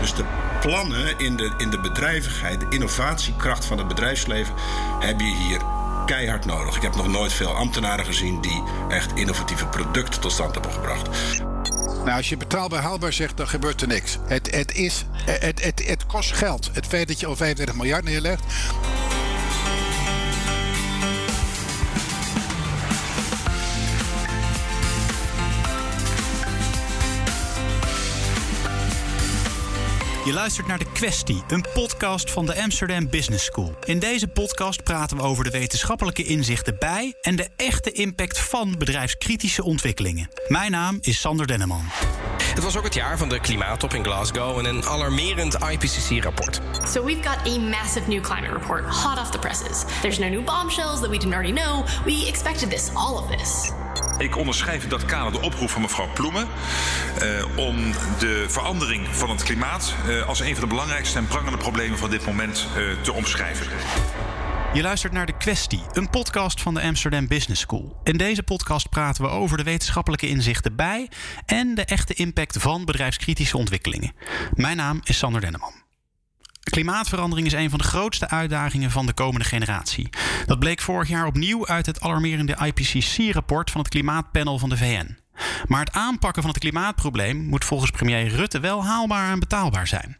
[0.00, 0.24] Dus de
[0.60, 4.54] plannen in de, in de bedrijvigheid, de innovatiekracht van het bedrijfsleven,
[4.98, 5.60] heb je hier
[6.06, 6.76] keihard nodig.
[6.76, 11.08] Ik heb nog nooit veel ambtenaren gezien die echt innovatieve producten tot stand hebben gebracht.
[12.04, 14.18] Nou, als je betaalbaar haalbaar zegt, dan gebeurt er niks.
[14.26, 16.70] Het, het, is, het, het, het kost geld.
[16.72, 18.42] Het feit dat je al 35 miljard neerlegt.
[30.28, 33.74] Je luistert naar De Questie, een podcast van de Amsterdam Business School.
[33.84, 38.74] In deze podcast praten we over de wetenschappelijke inzichten bij en de echte impact van
[38.78, 40.28] bedrijfskritische ontwikkelingen.
[40.48, 41.84] Mijn naam is Sander Denneman.
[42.58, 46.60] Het was ook het jaar van de klimaattop in Glasgow en een alarmerend IPCC-rapport.
[46.88, 49.84] So we've got a massive new climate report hot off the presses.
[50.00, 51.84] There's no new bombshells that we didn't already know.
[52.04, 53.72] We expected this, all of this.
[54.18, 56.48] Ik onderschrijf in dat kader de oproep van mevrouw Ploemen
[57.20, 57.76] eh, om
[58.18, 62.10] de verandering van het klimaat eh, als een van de belangrijkste en prangende problemen van
[62.10, 63.66] dit moment eh, te omschrijven.
[64.78, 68.00] Je luistert naar De Questie, een podcast van de Amsterdam Business School.
[68.04, 71.10] In deze podcast praten we over de wetenschappelijke inzichten bij
[71.46, 74.12] en de echte impact van bedrijfskritische ontwikkelingen.
[74.54, 75.72] Mijn naam is Sander Denneman.
[76.62, 80.08] Klimaatverandering is een van de grootste uitdagingen van de komende generatie.
[80.46, 85.18] Dat bleek vorig jaar opnieuw uit het alarmerende IPCC-rapport van het Klimaatpanel van de VN.
[85.66, 90.16] Maar het aanpakken van het klimaatprobleem moet volgens premier Rutte wel haalbaar en betaalbaar zijn.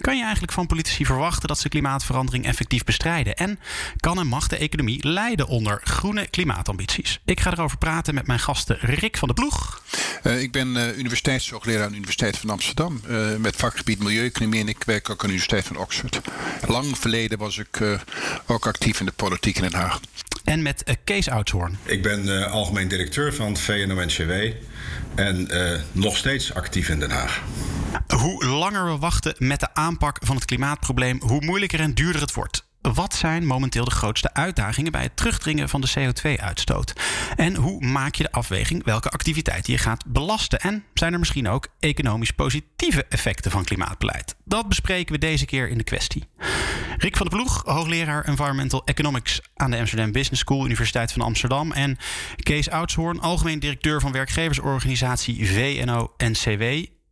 [0.00, 3.36] Kan je eigenlijk van politici verwachten dat ze klimaatverandering effectief bestrijden?
[3.36, 3.58] En
[4.00, 7.20] kan en mag de economie leiden onder groene klimaatambities?
[7.24, 9.82] Ik ga erover praten met mijn gasten Rick van de Ploeg.
[10.22, 13.00] Uh, ik ben uh, universiteitshoogleraar aan de Universiteit van Amsterdam.
[13.08, 16.20] Uh, met vakgebied Milieueconomie en ik werk ook aan de Universiteit van Oxford.
[16.66, 17.82] Lang verleden was ik
[18.46, 20.00] ook actief in de politiek in Den Haag.
[20.44, 21.78] En met Kees Oudshoorn.
[21.82, 24.32] Ik ben algemeen directeur van VNO-NCW
[25.14, 25.48] en
[25.92, 27.42] nog steeds actief in Den Haag.
[28.16, 32.34] Hoe langer we wachten met de aanpak van het klimaatprobleem, hoe moeilijker en duurder het
[32.34, 32.63] wordt.
[32.92, 36.92] Wat zijn momenteel de grootste uitdagingen bij het terugdringen van de CO2-uitstoot?
[37.36, 40.60] En hoe maak je de afweging welke activiteiten je gaat belasten?
[40.60, 44.36] En zijn er misschien ook economisch positieve effecten van klimaatbeleid?
[44.44, 46.24] Dat bespreken we deze keer in de kwestie.
[46.96, 51.72] Rick van der Ploeg, hoogleraar Environmental Economics aan de Amsterdam Business School, Universiteit van Amsterdam.
[51.72, 51.98] En
[52.36, 56.62] Kees Oudshoorn, algemeen directeur van werkgeversorganisatie VNO-NCW.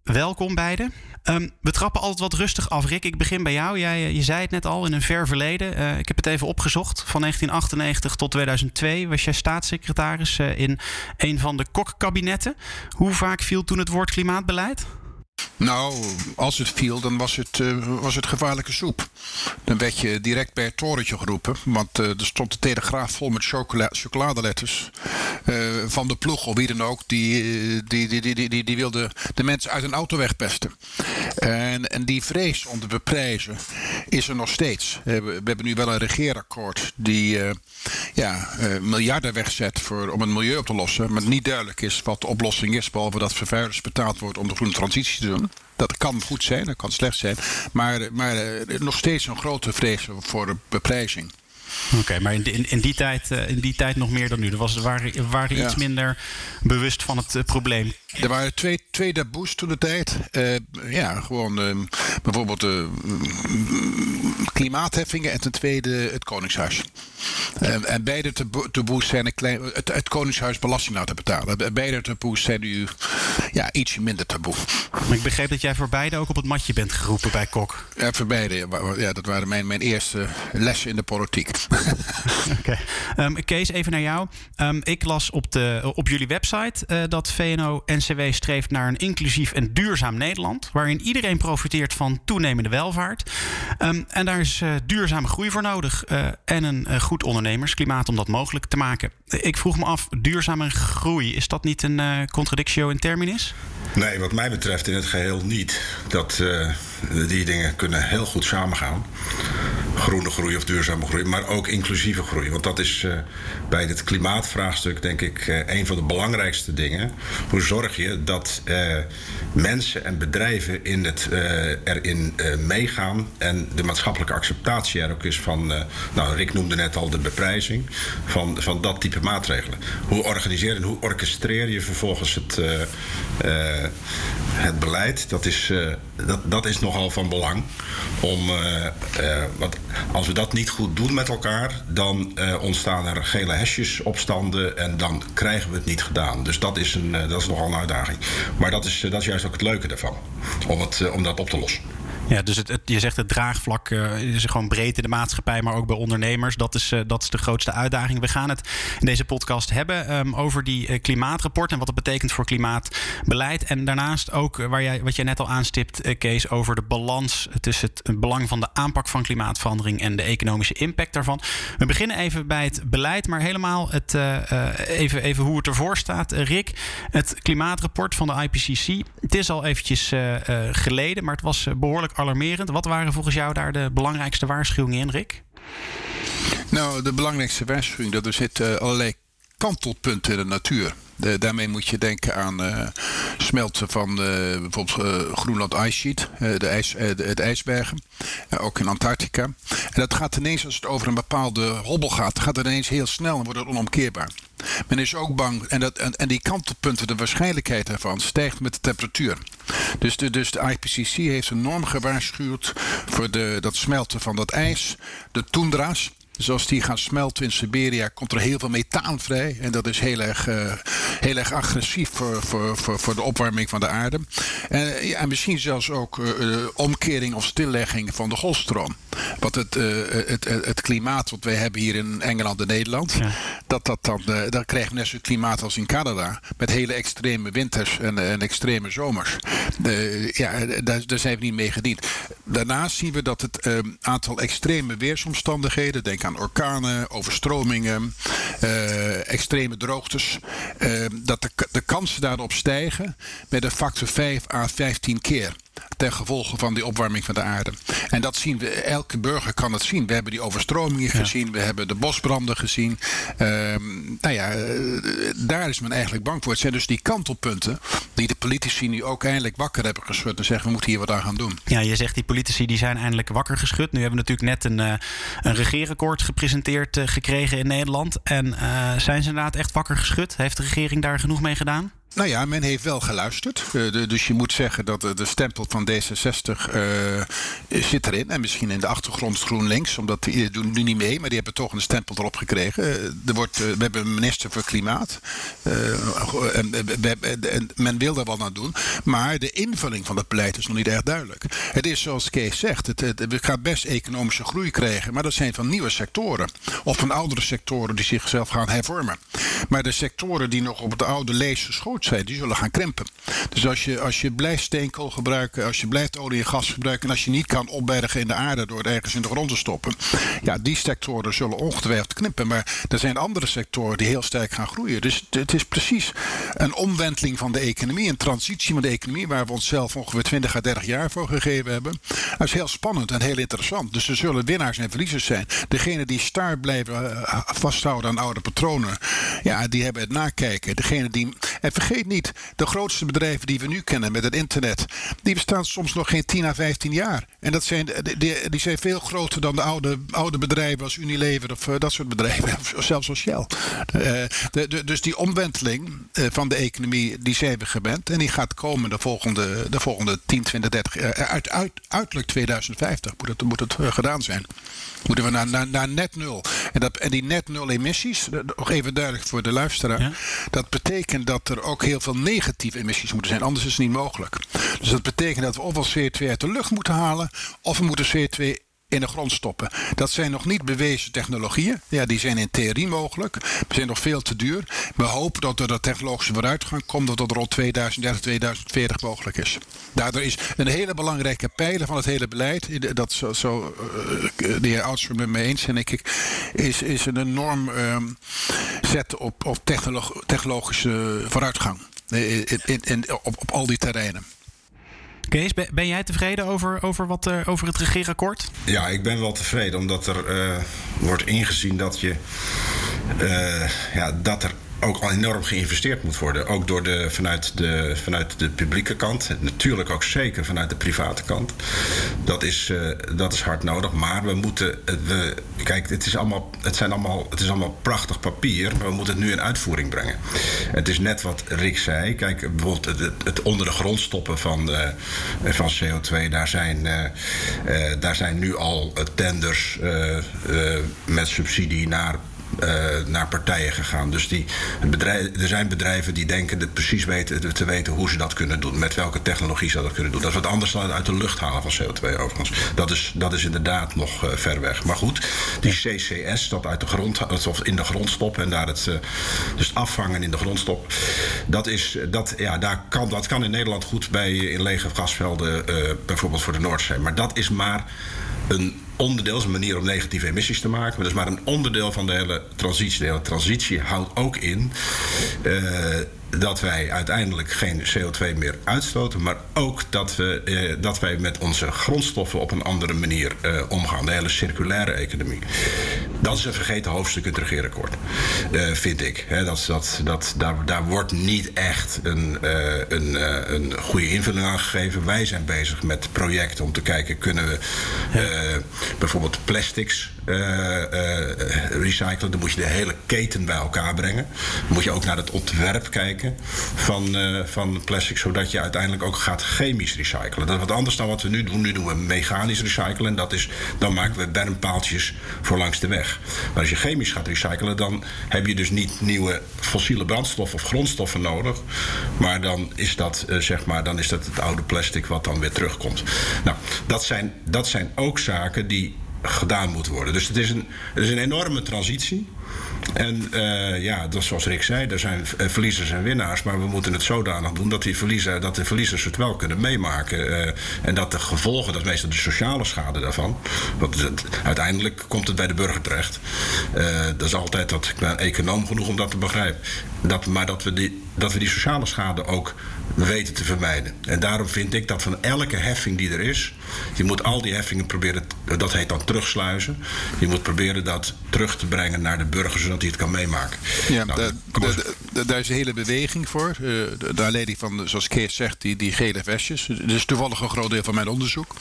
[0.02, 0.92] Welkom beiden.
[1.24, 2.86] Um, we trappen altijd wat rustig af.
[2.86, 3.78] Rick, ik begin bij jou.
[3.78, 5.78] Jij, eh, je zei het net al, in een ver verleden.
[5.78, 7.02] Uh, ik heb het even opgezocht.
[7.06, 10.78] Van 1998 tot 2002 was jij staatssecretaris uh, in
[11.16, 12.56] een van de Kok-kabinetten.
[12.96, 14.86] Hoe vaak viel toen het woord klimaatbeleid?
[15.62, 15.94] Nou,
[16.36, 19.08] als het viel, dan was het, uh, was het gevaarlijke soep.
[19.64, 21.56] Dan werd je direct bij het torentje geroepen.
[21.64, 24.90] Want uh, er stond de telegraaf vol met chocola chocoladeletters.
[25.46, 25.56] Uh,
[25.86, 27.02] van de ploeg of wie dan ook.
[27.06, 30.72] Die, die, die, die, die, die wilde de mensen uit een auto wegpesten.
[31.36, 33.56] En, en die vrees om te beprijzen
[34.08, 35.00] is er nog steeds.
[35.04, 37.38] we, hebben nu wel een regeerakkoord die
[38.14, 38.48] ja,
[38.80, 41.12] miljarden wegzet voor, om het milieu op te lossen.
[41.12, 42.90] Maar niet duidelijk is wat de oplossing is.
[42.90, 45.31] Behalve dat vervuilers betaald wordt om de groene transitie te.
[45.76, 47.36] Dat kan goed zijn, dat kan slecht zijn.
[47.72, 48.36] Maar, maar
[48.78, 51.32] nog steeds een grote vrees voor beprijzing.
[51.90, 54.50] Oké, okay, maar in, in, in, die tijd, in die tijd nog meer dan nu.
[54.50, 55.64] Er was, waren, waren ja.
[55.64, 56.18] iets minder
[56.62, 57.92] bewust van het uh, probleem.
[58.20, 60.16] Er waren twee, twee taboes toen de tijd.
[60.32, 60.56] Uh,
[60.88, 61.76] ja, gewoon uh,
[62.22, 62.88] bijvoorbeeld de
[64.52, 66.82] klimaatheffingen en ten tweede het Koningshuis.
[67.60, 68.32] En, en beide
[68.70, 71.74] taboes zijn een klein, het, het Koningshuis belasting laten betalen.
[71.74, 72.86] Beide taboes zijn nu
[73.52, 74.54] ja, ietsje minder taboe.
[74.92, 77.84] Maar ik begreep dat jij voor beide ook op het matje bent geroepen bij Kok.
[77.96, 78.66] Ja, voor beide.
[78.96, 81.48] Ja, dat waren mijn, mijn eerste lessen in de politiek.
[82.58, 82.58] Oké.
[82.58, 82.78] Okay.
[83.26, 84.26] Um, Kees, even naar jou.
[84.56, 87.30] Um, ik las op, de, op jullie website uh, dat
[88.02, 90.70] VNO-NCW streeft naar een inclusief en duurzaam Nederland.
[90.72, 93.30] Waarin iedereen profiteert van toenemende welvaart.
[93.78, 96.04] Um, en daar is uh, duurzame groei voor nodig.
[96.08, 99.12] Uh, en een uh, goed ondernemersklimaat om dat mogelijk te maken.
[99.26, 103.54] Ik vroeg me af, duurzame groei, is dat niet een contradictio in terminis?
[103.94, 105.80] Nee, wat mij betreft in het geheel niet.
[106.08, 106.68] Dat, uh,
[107.28, 109.06] die dingen kunnen heel goed samengaan.
[109.94, 112.50] Groene groei of duurzame groei, maar ook inclusieve groei.
[112.50, 113.12] Want dat is uh,
[113.68, 117.10] bij het klimaatvraagstuk, denk ik, uh, een van de belangrijkste dingen.
[117.50, 118.62] Hoe zorg je dat
[119.52, 121.28] mensen en bedrijven in het,
[121.84, 122.34] erin
[122.66, 125.66] meegaan en de maatschappelijke acceptatie er ook is van,
[126.12, 127.86] nou, Rick noemde net al de beprijzing
[128.24, 129.78] van, van dat type maatregelen.
[130.08, 132.60] Hoe organiseer en hoe orchestreer je vervolgens het
[134.52, 135.94] het beleid, dat is, uh,
[136.26, 137.62] dat, dat is nogal van belang.
[138.20, 138.86] Om, uh,
[139.58, 139.76] want
[140.12, 144.96] als we dat niet goed doen met elkaar, dan ontstaan er gele hesjes, opstanden en
[144.96, 146.44] dan krijgen we het niet gedaan.
[146.44, 148.18] Dus dat is, een, dat is nogal een uitdaging.
[148.56, 150.16] Maar dat is, dat is juist ook het leuke daarvan,
[150.68, 151.82] om, het, om dat op te lossen.
[152.26, 155.74] Ja, dus het, je zegt het draagvlak uh, is gewoon breed in de maatschappij, maar
[155.74, 156.56] ook bij ondernemers.
[156.56, 158.20] Dat is, uh, dat is de grootste uitdaging.
[158.20, 158.68] We gaan het
[159.00, 163.64] in deze podcast hebben um, over die uh, klimaatrapport en wat het betekent voor klimaatbeleid.
[163.64, 167.90] En daarnaast ook waar jij, wat jij net al aanstipt, Kees, over de balans tussen
[168.02, 171.40] het belang van de aanpak van klimaatverandering en de economische impact daarvan.
[171.78, 174.14] We beginnen even bij het beleid, maar helemaal het,
[174.86, 176.32] even, even hoe het ervoor staat.
[176.32, 176.72] Rick,
[177.10, 179.06] het klimaatrapport van de IPCC.
[179.20, 180.12] Het is al eventjes
[180.72, 182.70] geleden, maar het was behoorlijk alarmerend.
[182.70, 185.42] Wat waren volgens jou daar de belangrijkste waarschuwingen in, Rick?
[186.68, 189.14] Nou, de belangrijkste waarschuwing dat er zitten allerlei
[189.56, 190.94] kantelpunten in de natuur.
[191.16, 192.86] De, daarmee moet je denken aan uh,
[193.38, 198.02] smelten van uh, bijvoorbeeld Groenland Ice Sheet, de, ijs, de, het ijsbergen,
[198.58, 199.42] ook in Antarctica.
[199.42, 199.54] En
[199.92, 203.38] dat gaat ineens, als het over een bepaalde hobbel gaat, gaat het ineens heel snel
[203.38, 204.30] en wordt het onomkeerbaar.
[204.88, 208.72] Men is ook bang, en, dat, en, en die kantelpunten, de waarschijnlijkheid daarvan stijgt met
[208.72, 209.38] de temperatuur.
[209.98, 212.72] Dus de, dus de IPCC heeft een norm gewaarschuwd
[213.06, 214.96] voor de, dat smelten van dat ijs,
[215.32, 216.10] de toendra's.
[216.36, 219.58] Dus als die gaan smelten in Siberia, komt er heel veel methaan vrij.
[219.60, 220.72] En dat is heel erg, uh,
[221.20, 224.20] heel erg agressief voor, voor, voor, voor de opwarming van de aarde.
[224.68, 228.96] En, ja, en misschien zelfs ook uh, omkering of stillegging van de golfstroom.
[229.38, 233.12] Wat het, uh, het, het, het, klimaat wat wij hebben hier in Engeland en Nederland,
[233.12, 233.30] ja.
[233.66, 236.40] dat, dat dan, dan krijgen we net zo'n klimaat als in Canada.
[236.56, 239.36] Met hele extreme winters en, en extreme zomers.
[240.32, 242.06] ja, daar, daar zijn we niet mee gediend.
[242.44, 243.68] Daarnaast zien we dat het
[244.00, 248.14] aantal extreme weersomstandigheden, denk aan orkanen, overstromingen,
[248.64, 250.38] uh, extreme droogtes.
[250.78, 253.16] Uh, dat de, de kansen daarop stijgen
[253.48, 255.56] met een factor 5 à 15 keer
[256.02, 257.72] ten gevolge van die opwarming van de aarde.
[258.08, 260.06] En dat zien we, elke burger kan het zien.
[260.06, 261.18] We hebben die overstromingen ja.
[261.18, 262.98] gezien, we hebben de bosbranden gezien.
[263.38, 264.54] Um, nou ja,
[265.36, 266.52] daar is men eigenlijk bang voor.
[266.52, 267.78] Het zijn dus die kantelpunten
[268.14, 271.10] die de politici nu ook eindelijk wakker hebben geschud en zeggen we moeten hier wat
[271.10, 271.58] aan gaan doen.
[271.64, 273.92] Ja, je zegt die politici die zijn eindelijk wakker geschud.
[273.92, 274.94] Nu hebben we natuurlijk net een, uh,
[275.40, 278.16] een regeerakkoord gepresenteerd uh, gekregen in Nederland.
[278.22, 278.52] En uh,
[278.98, 280.36] zijn ze inderdaad echt wakker geschud?
[280.36, 281.92] Heeft de regering daar genoeg mee gedaan?
[282.14, 283.64] Nou ja, men heeft wel geluisterd.
[283.72, 287.22] De, dus je moet zeggen dat de, de stempel van D66 uh,
[287.68, 288.30] zit erin.
[288.30, 291.54] En misschien in de achtergrond GroenLinks, omdat die doen nu niet mee, maar die hebben
[291.54, 292.84] toch een stempel erop gekregen.
[293.26, 295.20] Er wordt, we hebben een minister voor Klimaat.
[296.52, 296.74] En,
[297.50, 298.74] en, men wil daar wel naar doen.
[299.04, 301.44] Maar de invulling van het beleid is nog niet erg duidelijk.
[301.72, 305.32] Het is zoals Kees zegt, het, het, we gaan best economische groei krijgen, maar dat
[305.32, 306.50] zijn van nieuwe sectoren.
[306.84, 309.18] Of van oudere sectoren die zichzelf gaan hervormen.
[309.68, 313.06] Maar de sectoren die nog op het oude lees geschoten zijn, die zullen gaan krimpen.
[313.48, 317.08] Dus als je, als je blijft steenkool gebruiken, als je blijft olie en gas gebruiken...
[317.08, 319.48] en als je niet kan opbergen in de aarde door het ergens in de grond
[319.48, 319.92] te stoppen...
[320.42, 322.46] ja, die sectoren zullen ongetwijfeld knippen.
[322.46, 325.00] Maar er zijn andere sectoren die heel sterk gaan groeien.
[325.00, 326.12] Dus het is precies
[326.52, 329.28] een omwenteling van de economie, een transitie van de economie...
[329.28, 332.00] waar we onszelf ongeveer 20 à 30 jaar voor gegeven hebben.
[332.38, 333.92] Dat is heel spannend en heel interessant.
[333.92, 335.46] Dus er zullen winnaars en verliezers zijn.
[335.68, 338.98] Degene die star blijven vasthouden aan oude patronen...
[339.42, 340.76] ja, die hebben het nakijken.
[340.76, 341.28] Degene die...
[341.92, 344.84] vergeet niet, de grootste bedrijven die we nu kennen met het internet,
[345.22, 347.24] die bestaan soms nog geen 10 à 15 jaar.
[347.40, 351.50] En dat zijn, die, die zijn veel groter dan de oude, oude bedrijven als Unilever
[351.52, 353.46] of uh, dat soort bedrijven, of zelfs als Shell.
[353.96, 354.02] Uh,
[354.50, 358.10] de, de, dus die omwenteling van de economie, die zijn we gewend.
[358.10, 361.14] En die gaat komen de volgende, de volgende 10, 20, 30 jaar.
[361.14, 364.44] Uit, uit, uiterlijk 2050 moet het, moet het gedaan zijn.
[365.06, 366.44] Moeten we naar, naar, naar net nul.
[366.72, 370.00] En, dat, en die net nul emissies, nog even duidelijk voor de luisteraar.
[370.00, 370.12] Ja?
[370.50, 373.42] Dat betekent dat er ook heel veel negatieve emissies moeten zijn.
[373.42, 374.36] Anders is het niet mogelijk.
[374.80, 377.30] Dus dat betekent dat we ofwel CO2 uit de lucht moeten halen.
[377.62, 379.70] of we moeten CO2 in de grond stoppen.
[379.94, 381.80] Dat zijn nog niet bewezen technologieën.
[381.88, 383.36] Ja, die zijn in theorie mogelijk.
[383.42, 384.90] Ze zijn nog veel te duur.
[384.96, 387.06] We hopen dat er de technologische vooruitgang komt...
[387.06, 389.58] dat dat rond 2030, 2040 mogelijk is.
[389.92, 392.96] Daardoor is een hele belangrijke pijler van het hele beleid...
[392.96, 393.74] dat zo, zo
[394.36, 395.90] uh, de heer Oudster met me eens en ik...
[396.54, 397.96] is, is een enorm uh,
[398.82, 401.80] zet op, op technolog technologische vooruitgang.
[402.08, 404.24] In, in, op, op al die terreinen.
[405.28, 408.50] Kees, ben jij tevreden over, over, wat, uh, over het regeerakkoord?
[408.64, 410.56] Ja, ik ben wel tevreden, omdat er uh,
[410.98, 412.14] wordt ingezien dat, je,
[413.20, 416.46] uh, ja, dat er ook al enorm geïnvesteerd moet worden.
[416.46, 419.30] Ook door de, vanuit, de, vanuit de publieke kant.
[419.40, 421.52] Natuurlijk ook zeker vanuit de private kant.
[422.24, 423.92] Dat is, uh, dat is hard nodig.
[423.92, 424.78] Maar we moeten.
[425.06, 428.72] We, kijk, het is, allemaal, het, zijn allemaal, het is allemaal prachtig papier.
[428.76, 430.16] Maar we moeten het nu in uitvoering brengen.
[430.72, 432.14] Het is net wat Rick zei.
[432.14, 434.88] Kijk, bijvoorbeeld het, het onder de grond stoppen van, uh,
[435.44, 436.28] van CO2.
[436.30, 439.78] Daar zijn, uh, daar zijn nu al tenders
[441.04, 442.16] met subsidie naar
[443.06, 444.10] naar partijen gegaan.
[444.10, 444.44] Dus die,
[444.86, 448.60] bedrijf, er zijn bedrijven die denken dat precies weten, te weten hoe ze dat kunnen
[448.60, 448.78] doen.
[448.78, 450.20] Met welke technologie ze dat kunnen doen.
[450.20, 452.52] Dat is wat anders dan uit de lucht halen van CO2 overigens.
[452.74, 454.84] Dat is, dat is inderdaad nog ver weg.
[454.84, 455.26] Maar goed,
[455.60, 458.90] die CCS, dat uit de grond, of in de grond stoppen en daar het,
[459.56, 460.94] dus afvangen in de grond stoppen.
[461.46, 465.64] Dat, is, dat, ja, daar kan, dat kan in Nederland goed bij in lege gasvelden,
[466.06, 466.98] bijvoorbeeld voor de Noordzee.
[466.98, 467.84] Maar dat is maar
[468.48, 470.88] een onderdeel, is een manier om negatieve emissies te maken.
[470.88, 472.98] Maar dat is maar een onderdeel van de hele transitie.
[472.98, 474.72] De hele transitie houdt ook in
[475.42, 475.98] uh,
[476.38, 481.38] dat wij uiteindelijk geen CO2 meer uitstoten, maar ook dat, we, eh, dat wij met
[481.38, 484.06] onze grondstoffen op een andere manier eh, omgaan.
[484.06, 485.38] De hele circulaire economie.
[486.22, 487.94] Dat is een vergeten hoofdstuk in het regeerakkoord,
[488.50, 489.24] uh, vind ik.
[489.28, 492.50] He, dat, dat, dat, daar, daar wordt niet echt een, uh,
[492.88, 495.04] een, uh, een goede invulling aan gegeven.
[495.04, 497.58] Wij zijn bezig met projecten om te kijken, kunnen we
[498.98, 500.10] bijvoorbeeld plastics
[501.70, 502.30] recyclen?
[502.30, 504.26] Dan moet je de hele keten bij elkaar brengen.
[504.66, 506.36] Dan moet je ook naar het ontwerp kijken
[506.74, 510.46] van, van plastic, zodat je uiteindelijk ook gaat chemisch recyclen.
[510.46, 511.60] Dat is wat anders dan wat we nu doen.
[511.60, 513.06] Nu doen we mechanisch recyclen.
[513.06, 516.11] En dat is, dan maken we bermpaaltjes voor langs de weg.
[516.52, 520.64] Maar als je chemisch gaat recyclen, dan heb je dus niet nieuwe fossiele brandstoffen of
[520.64, 521.58] grondstoffen nodig.
[522.16, 525.40] Maar dan is dat, uh, zeg maar, dan is dat het oude plastic wat dan
[525.40, 526.02] weer terugkomt.
[526.44, 530.12] Nou, dat zijn, dat zijn ook zaken die gedaan moeten worden.
[530.12, 532.28] Dus het is een, het is een enorme transitie.
[532.94, 536.42] En uh, ja, dat zoals Rick zei, er zijn eh, verliezers en winnaars.
[536.42, 537.96] Maar we moeten het zodanig doen dat, die
[538.40, 540.30] dat de verliezers het wel kunnen meemaken.
[540.30, 540.50] Uh,
[540.82, 543.38] en dat de gevolgen, dat is meestal de sociale schade daarvan.
[543.78, 546.20] Want het, uiteindelijk komt het bij de burger terecht.
[547.16, 549.60] Dat is altijd dat, ik ben econoom genoeg om dat te begrijpen.
[550.00, 552.54] Dat, maar dat we, die, dat we die sociale schade ook
[552.94, 553.94] weten te vermijden.
[554.00, 556.54] En daarom vind ik dat van elke heffing die er is,
[556.94, 558.24] je moet al die heffingen proberen,
[558.58, 559.78] dat heet dan terugsluizen.
[560.18, 563.58] Je moet proberen dat terug te brengen naar de burger, zodat hij het kan meemaken.
[563.88, 564.32] Ja, nou,
[565.26, 566.48] daar is een hele beweging voor.
[566.60, 566.84] Uh,
[567.14, 569.66] de leiding van, zoals Kees zegt, die, die gele vestjes.
[569.66, 571.54] Dat is toevallig een groot deel van mijn onderzoek.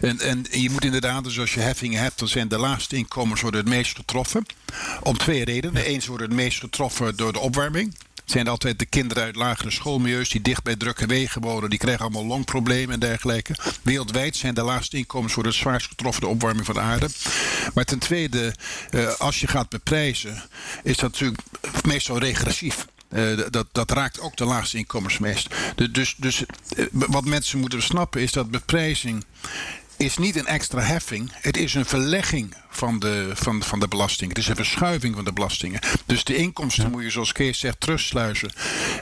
[0.00, 3.40] En, en je moet inderdaad, dus als je heffingen hebt, dan zijn de laagste inkomens
[3.40, 4.46] worden het meest getroffen.
[5.02, 5.84] Om twee redenen.
[5.84, 7.94] Eens worden het meest getroffen door de opwarming
[8.30, 11.70] zijn altijd de kinderen uit lagere schoolmilieus die dicht bij drukke wegen wonen.
[11.70, 13.54] Die krijgen allemaal longproblemen en dergelijke.
[13.82, 17.08] Wereldwijd zijn de laagste inkomens voor het zwaarst getroffen de opwarming van de aarde.
[17.74, 18.54] Maar ten tweede,
[18.90, 20.42] uh, als je gaat beprijzen,
[20.82, 21.42] is dat natuurlijk
[21.86, 22.86] meestal regressief.
[23.12, 25.54] Uh, dat, dat raakt ook de laagste inkomens meest.
[25.90, 26.44] Dus, dus
[26.76, 29.24] uh, wat mensen moeten snappen is dat beprijzing
[29.96, 31.30] is niet een extra heffing.
[31.32, 34.28] Het is een verlegging van de, van, van de belasting.
[34.28, 35.80] Het is een verschuiving van de belastingen.
[36.06, 38.50] Dus de inkomsten moet je, zoals Kees zegt, terugsluizen.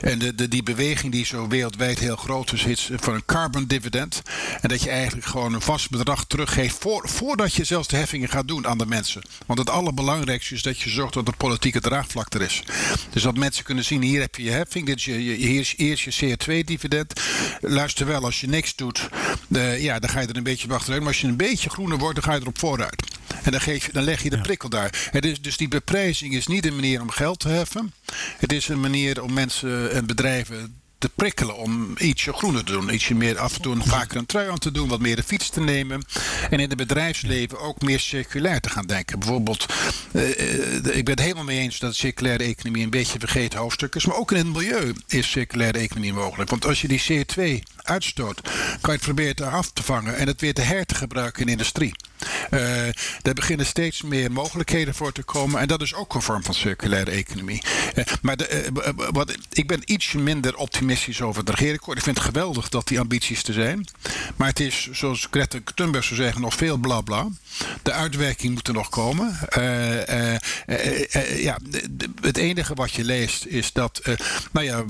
[0.01, 3.65] En de, de, die beweging die zo wereldwijd heel groot is, is van een carbon
[3.65, 4.21] dividend.
[4.61, 8.29] En dat je eigenlijk gewoon een vast bedrag teruggeeft voor, voordat je zelfs de heffingen
[8.29, 9.21] gaat doen aan de mensen.
[9.45, 12.63] Want het allerbelangrijkste is dat je zorgt dat de politieke draagvlak er is.
[13.09, 15.59] Dus dat mensen kunnen zien, hier heb je je heffing, dit is je, je, hier
[15.59, 17.21] is eerst je CO2-dividend.
[17.61, 19.09] Luister wel, als je niks doet,
[19.49, 21.01] uh, ja, dan ga je er een beetje achteruit.
[21.01, 23.03] Maar als je een beetje groener wordt, dan ga je erop vooruit.
[23.43, 25.09] En dan, geef dan leg je de prikkel daar.
[25.11, 27.93] Het is, dus die beprijzing is niet een manier om geld te heffen.
[28.37, 32.93] Het is een manier om mensen en bedrijven te prikkelen om ietsje groener te doen.
[32.93, 35.49] Ietsje meer af en toe vaker een trui aan te doen, wat meer de fiets
[35.49, 36.03] te nemen.
[36.49, 39.19] En in het bedrijfsleven ook meer circulair te gaan denken.
[39.19, 39.65] Bijvoorbeeld,
[40.11, 40.29] uh,
[40.75, 44.05] ik ben het helemaal mee eens dat circulaire economie een beetje vergeten hoofdstuk is.
[44.05, 46.49] Maar ook in het milieu is circulaire economie mogelijk.
[46.49, 50.41] Want als je die CO2 uitstoot, kan je het proberen af te vangen en het
[50.41, 51.93] weer te her te gebruiken in industrie.
[52.51, 52.59] Uh,
[53.21, 55.59] daar beginnen steeds meer mogelijkheden voor te komen.
[55.59, 57.61] En dat is ook een vorm van circulaire economie.
[57.95, 61.97] Uh, maar de, uh, wat, ik ben ietsje minder optimistisch over het regeerakkoord.
[61.97, 63.87] Ik vind het geweldig dat die ambities er zijn.
[64.35, 67.27] Maar het is, zoals Greta Thunberg zou zeggen, nog veel bla bla.
[67.83, 69.37] De uitwerking moet er nog komen.
[71.37, 71.59] ja,
[72.21, 74.01] het enige wat je leest is dat.
[74.51, 74.83] nou ja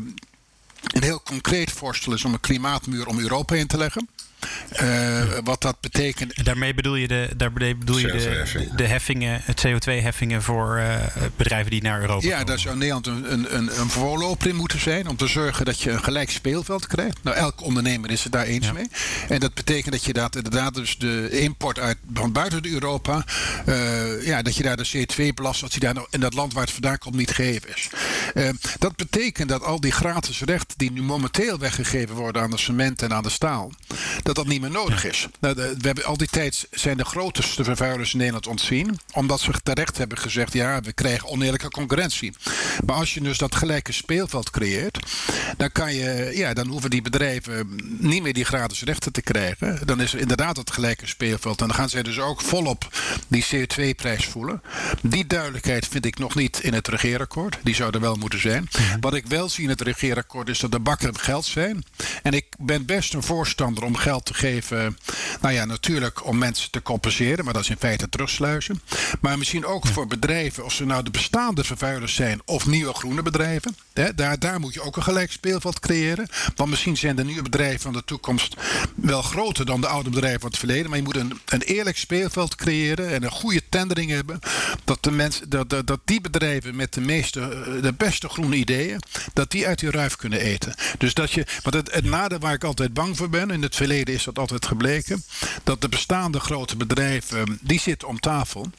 [0.81, 4.09] een heel concreet voorstel is om een klimaatmuur om Europa in te leggen.
[4.81, 6.33] Uh, wat dat betekent.
[6.33, 10.95] En daarmee bedoel je de, daarmee bedoel je de, de heffingen, het CO2-heffingen voor uh,
[11.35, 12.45] bedrijven die naar Europa ja, komen.
[12.45, 16.03] daar zou Nederland een, een, een, in moeten zijn om te zorgen dat je een
[16.03, 17.23] gelijk speelveld krijgt.
[17.23, 18.73] Nou, elk ondernemer is het daar eens ja.
[18.73, 18.87] mee.
[19.29, 23.25] En dat betekent dat je dat inderdaad dus de import uit van buiten Europa,
[23.65, 26.63] uh, ja, dat je daar de CO2-belast, dat die daar nog in dat land waar
[26.63, 27.89] het vandaan komt niet gegeven is.
[28.79, 33.01] dat betekent dat al die gratis rechten die nu momenteel weggegeven worden aan de cement
[33.01, 33.71] en aan de staal,
[34.23, 35.27] dat dat niet meer nodig is.
[35.39, 38.99] Nou, we hebben al die tijd zijn de grootste vervuilers in Nederland ontzien.
[39.13, 42.33] Omdat ze terecht hebben gezegd, ja, we krijgen oneerlijke concurrentie.
[42.85, 44.99] Maar als je dus dat gelijke speelveld creëert,
[45.57, 49.79] dan, kan je, ja, dan hoeven die bedrijven niet meer die gratis rechten te krijgen.
[49.85, 51.61] Dan is er inderdaad het gelijke speelveld.
[51.61, 52.87] En dan gaan zij dus ook volop
[53.27, 54.61] die CO2-prijs voelen.
[55.01, 57.57] Die duidelijkheid vind ik nog niet in het regeerakkoord.
[57.63, 58.69] Die zou er wel moeten zijn.
[58.99, 61.83] Wat ik wel zie in het regeerakkoord is dat de bakken geld zijn.
[62.23, 64.97] En ik ben best een voorstander om geld te geven.
[65.41, 68.81] Nou ja, natuurlijk om mensen te compenseren, maar dat is in feite terugsluizen.
[69.21, 73.21] Maar misschien ook voor bedrijven, of ze nou de bestaande vervuilers zijn of nieuwe groene
[73.21, 73.75] bedrijven.
[73.93, 76.27] Hè, daar, daar moet je ook een gelijk speelveld creëren.
[76.55, 78.55] Want misschien zijn de nieuwe bedrijven van de toekomst
[78.95, 80.89] wel groter dan de oude bedrijven van het verleden.
[80.89, 84.39] Maar je moet een, een eerlijk speelveld creëren en een goede tendering hebben.
[84.83, 88.55] Dat, de mensen, dat, dat, dat die bedrijven met de, meeste, eh, de beste groene
[88.55, 89.01] ideeën,
[89.33, 90.75] dat die uit die ruif kunnen eten.
[90.97, 93.75] Dus dat je, want het, het nadeel waar ik altijd bang voor ben, in het
[93.75, 95.23] verleden is dat altijd gebleken,
[95.63, 98.69] dat de bestaande grote bedrijven, die zitten om tafel.